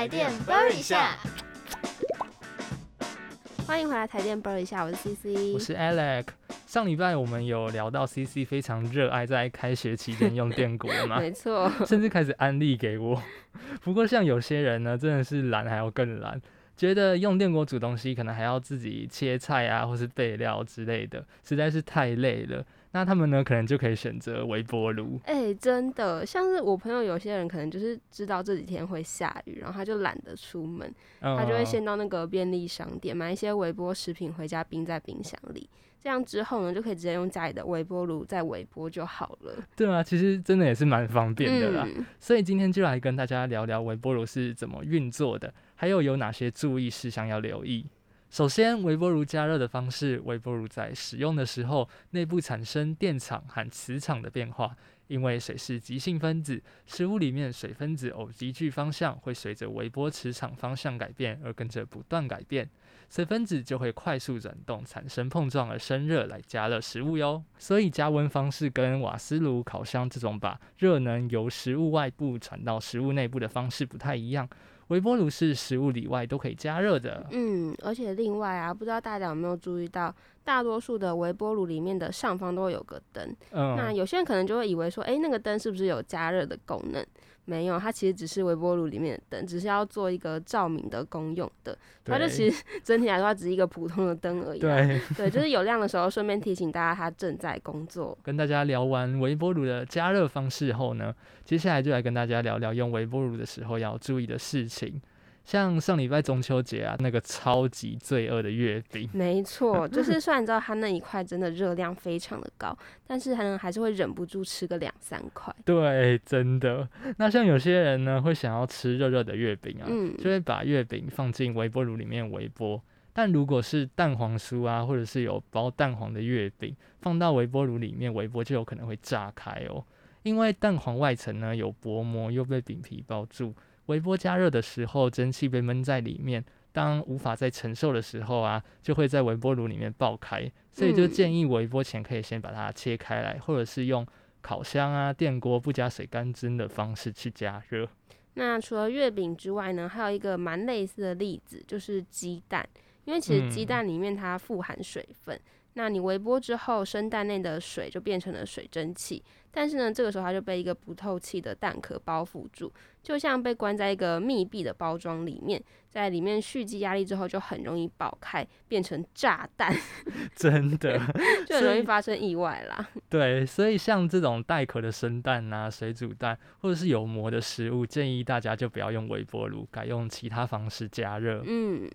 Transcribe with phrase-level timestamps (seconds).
[0.00, 0.30] 台电
[0.70, 1.14] 一下，
[3.66, 6.28] 欢迎回来台电一下，我是 CC，我是 Alex。
[6.66, 13.22] 上礼拜我们有聊到 CC 非常热爱在开学期间用电锅嘛， 没错，甚至开始安利给我。
[13.82, 16.40] 不过像有些人呢，真的是懒还要更懒，
[16.78, 22.64] 觉得用电锅煮东西可能还要自己切菜啊，或是备料之类的，实在是太累了。
[22.92, 25.20] 那他们呢，可能就可以选择微波炉。
[25.24, 35.68] 哎，真的，像是我朋友有些人可能就是知道这几天会下雨，然后他就懒得出门，他就会先到那个便利商店买一些微波食品回家冰在冰箱里，
[36.00, 39.54] 这样之后呢，就可以直接用家里的微波炉再微波就好了。
[39.76, 41.86] 对啊，其实真的也是蛮方便的啦。
[42.18, 47.86] 所以今天就来跟大家聊聊微波炉是怎么运作的，还有有哪些注意事项要留意。
[48.30, 54.76] 首先，微波炉加热的方式，微波炉在使用的时候，内部产生电场和磁场的变化。
[55.08, 62.70] 因为水是极性分子，食物里面水分子偶极矩方向会随着微波磁场方向改变而跟着不断改变，
[63.10, 67.42] 水分子就会快速转动，产生碰撞而生热来加热食物哟。
[67.58, 74.48] 所以加温方式跟瓦斯炉、烤箱这种把热能由食物外部传到食物内部的方式不太一样。
[74.90, 77.26] 微波炉是食物里外都可以加热的。
[77.30, 80.14] 嗯，而且另外啊，不知道大家有没有注意到，
[80.50, 83.24] 大多数的微波炉里面的上方都会有个灯。
[83.52, 87.06] 嗯，那有些人可能就会以为说，哎，那个灯是不是有加热的功能？
[87.44, 91.78] 没有，它其实只是微波炉里面的灯，只是要做一个照明的功用的。
[92.04, 94.58] 它就其实 整体来说，它只是一个普通的灯而已。
[94.58, 98.18] 对， 对，就是有亮的时候，顺便提醒大家它正在工作。
[98.20, 105.00] 跟大家聊完微波炉的加热方式后呢，接下来就来跟大家聊聊用微波炉的时候要注意的事情。
[105.44, 115.52] 像上礼拜中秋节啊，那个超级罪恶的月饼，没错，就 是虽然知道它那一块真的热量非常的高，但是可能还是会忍不住吃个两三块。
[115.64, 116.88] 对，真的。
[117.16, 122.80] 那像有些人呢，会想要吃热热的月饼啊，就会把月饼放进微波炉里面微波。
[123.12, 129.84] 但如果是蛋黄酥啊，或者是有包蛋黄的月饼，放到微波炉里面微波，就有可能会炸开哦，
[130.22, 133.52] 因为蛋黄外层呢有薄膜，又被饼皮包住。
[133.90, 140.48] 微波加热的时候，蒸汽被闷在里面，当无法再承受的时候啊，就会在微波炉里面爆开。
[140.72, 144.06] 所以就建议微波前可以先把它切开来，或者是用
[144.40, 147.88] 烤箱啊、电锅不加水干蒸的方式去加热。
[148.34, 152.66] 那除了月饼之外呢，还有一个蛮类似的例子，就是鸡蛋，
[153.04, 155.38] 因为其实鸡蛋里面它富含水分。
[155.74, 162.72] 那你微波之后，生蛋内的水就变成了水蒸气，但是呢，这个时候它就被一个不透气的蛋壳包覆住，
[163.02, 169.72] 就像被关在一个密闭的包装里面，在里面蓄积压力之后，就很容易爆开，变成炸弹。
[170.34, 170.98] 真的，
[171.46, 172.88] 就很容易发生意外啦。
[173.08, 181.44] 对，所以像这种带壳的生蛋啊、水煮蛋，或者是有膜的食物，建议大家就不要用微波炉，改用其他方式加热。
[181.46, 181.88] 嗯。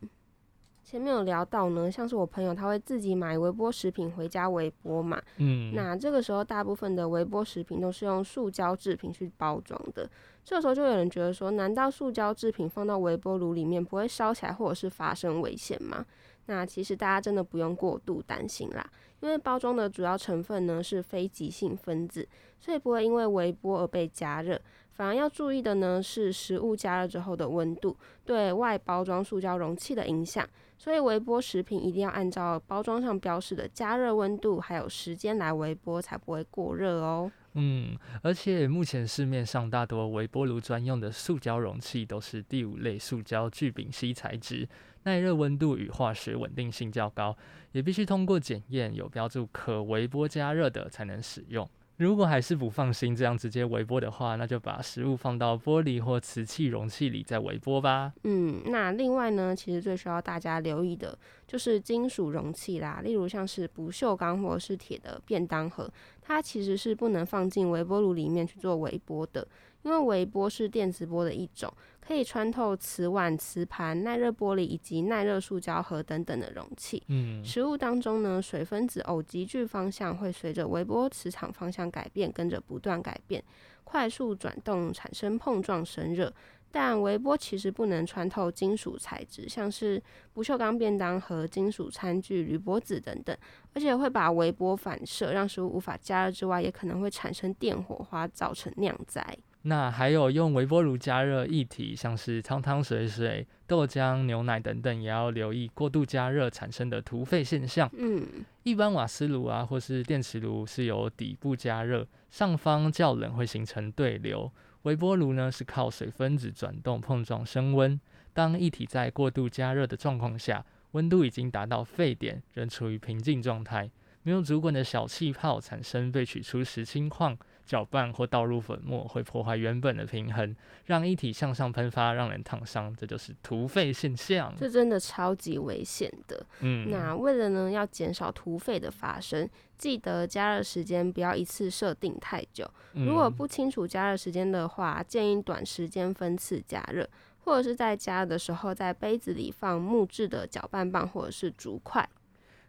[0.86, 10.08] 前面有聊到呢，像是我朋友他会自己买微波食品回家微波嘛，嗯，那这个时候大部分的微波食品都是用塑胶制品去包装的，
[10.44, 16.06] 这个时候就有人觉得说，难道塑胶制品放到微波炉里面不会烧起来或者是发生危险吗？
[16.46, 18.88] 那其实大家真的不用过度担心啦，
[19.22, 22.28] 因为包装的主要成分呢是非极性分子，
[22.60, 24.62] 所以不会因为微波而被加热。
[24.96, 30.48] 反而要注意的呢是食物加热之后的温度对外包装塑胶容器的影响，
[30.78, 37.30] 所以微波食品一定要按照包装上标示的加热温度还有时间来微波，才不会过热哦。
[37.58, 44.68] 嗯，而且目前市面上大多微波炉专用的塑胶容器都是第五类塑胶聚丙烯材质，
[45.04, 47.38] 耐热温度与化学稳定性较高，
[47.74, 51.70] 也必须通过检验有标注可微波加热的才能使用。
[51.98, 58.12] 如果还是不放心这样直接微波的话，那就把食物放到玻璃或瓷器容器里再微波吧。
[58.24, 65.90] 嗯，那另外呢，其实最需要大家留意的就是金属容器啦，例如像是不锈钢或是铁的便当盒，
[66.22, 69.48] 它其实是不能放进微波炉里面去做微波的。
[69.86, 71.72] 因为微波是电磁波的一种，
[72.02, 77.04] 可以穿透瓷碗、瓷盘、耐热玻璃以及耐热塑胶盒等等的容器。
[77.08, 83.44] 嗯，食物当中呢，水分子偶极矩方向会随着微波磁场方向改变，跟着不断改变，
[83.84, 86.34] 快速转动，产生碰撞生热。
[86.72, 90.02] 但微波其实不能穿透金属材质，像是
[90.34, 93.38] 不锈钢便当盒、金属餐具、铝箔纸等等，
[93.74, 99.24] 而且会把微波反射，让食物无法加热之外，也可能会产生电火花，造成酿灾。
[99.68, 107.90] 那还有用微波炉加热液体，像是汤汤水水、豆浆、牛奶等等，也要留意过度加热产生的突沸现象。
[107.98, 108.24] 嗯，
[108.62, 114.52] 一般瓦斯炉啊，或是电磁炉是由底部加热，上方较冷会形成对流。
[114.84, 118.00] 微波炉呢是靠水分子转动碰撞升温，
[118.34, 123.90] 当液体在过度加热的状况下，温度已经达到沸点，仍处于平静状态，
[124.22, 127.36] 没有足滚的小气泡产生被取出时氢矿。
[127.66, 134.54] 搅拌或倒入粉末会破坏原本的平衡，让液体向上喷发，让人烫伤，这就是涂沸现象。
[134.58, 136.46] 这真的超级危险的。
[136.60, 142.70] 嗯，那为了呢要减少涂沸的发生，记得加热时间不要一次设定太久。
[142.94, 147.10] 如果不清楚加热时间的话，建议短时间分次加热，
[147.44, 152.08] 或者是在加热的时候，在杯子里放木质的搅拌棒或者是竹筷。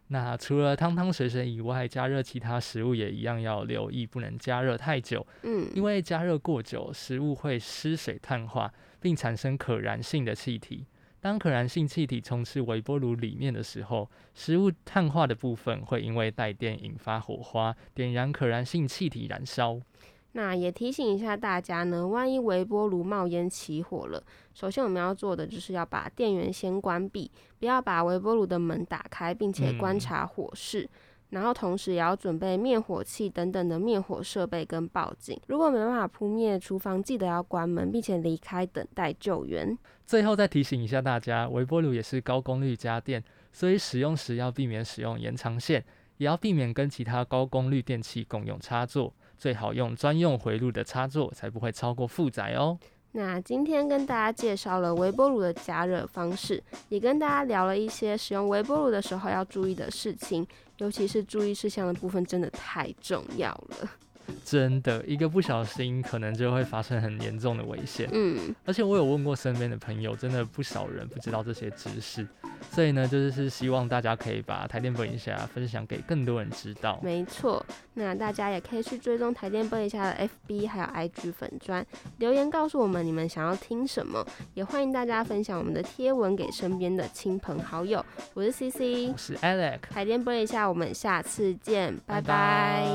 [0.08, 5.26] 那除了汤汤水水以外，加热其他食物也一样要留意，不能加热太久。
[5.42, 10.86] 嗯，因为加热过久，食物会失水碳化，并产生可燃性的气体。
[11.18, 19.80] 当可燃性气体充斥微波炉里面的时候，食物碳化的部分会因为带电引发火花，点燃可燃性气体燃烧。
[20.36, 24.22] 那也提醒一下大家呢，万一微波炉冒烟起火了，
[24.52, 30.86] 首先我们要做的就是要把电源先关闭，不要把微波炉的门打开，并且观察火势。
[31.30, 35.40] 然后同时也要准备灭火器等等的灭火设备跟报警。
[35.46, 39.76] 如果没办法扑灭厨房，记得要关门，并且离开等待救援。
[40.04, 45.82] 最后再提醒一下大家，微波炉也是高功率家电，所以使用时要避免使用延长线，
[46.18, 49.14] 也要避免跟其他高功率电器共用插座。
[49.38, 52.78] 最好用专用回路的插座，才不会超过负载哦。
[53.12, 60.46] 那今天跟大家介绍了微波炉的加热方式，也跟大家聊了一些使用微波炉的时候要注意的事情，
[60.78, 63.90] 尤其是注意事项的部分，真的太重要了。
[64.44, 68.08] 真的，一个不小心，可能就会发生很严重的危险。
[68.12, 72.26] 嗯，而且我有问过身边的朋友，真的不少人不知道这些知识，
[72.70, 77.00] 所以呢，就是希望大家可以把台电玻璃下分享给更多人知道。
[77.02, 77.64] 没错，
[77.94, 81.84] 那大家也可以去追踪台电玻璃下的 FB 还有 IG 粉砖，
[82.18, 84.24] 留言告诉我们你们想要听什么，
[84.54, 88.04] 也欢迎大家分享我们的贴文给身边的亲朋好友。
[88.34, 92.86] 我是 CC，我是 Alex，台电玻璃下，我们下次见，拜拜。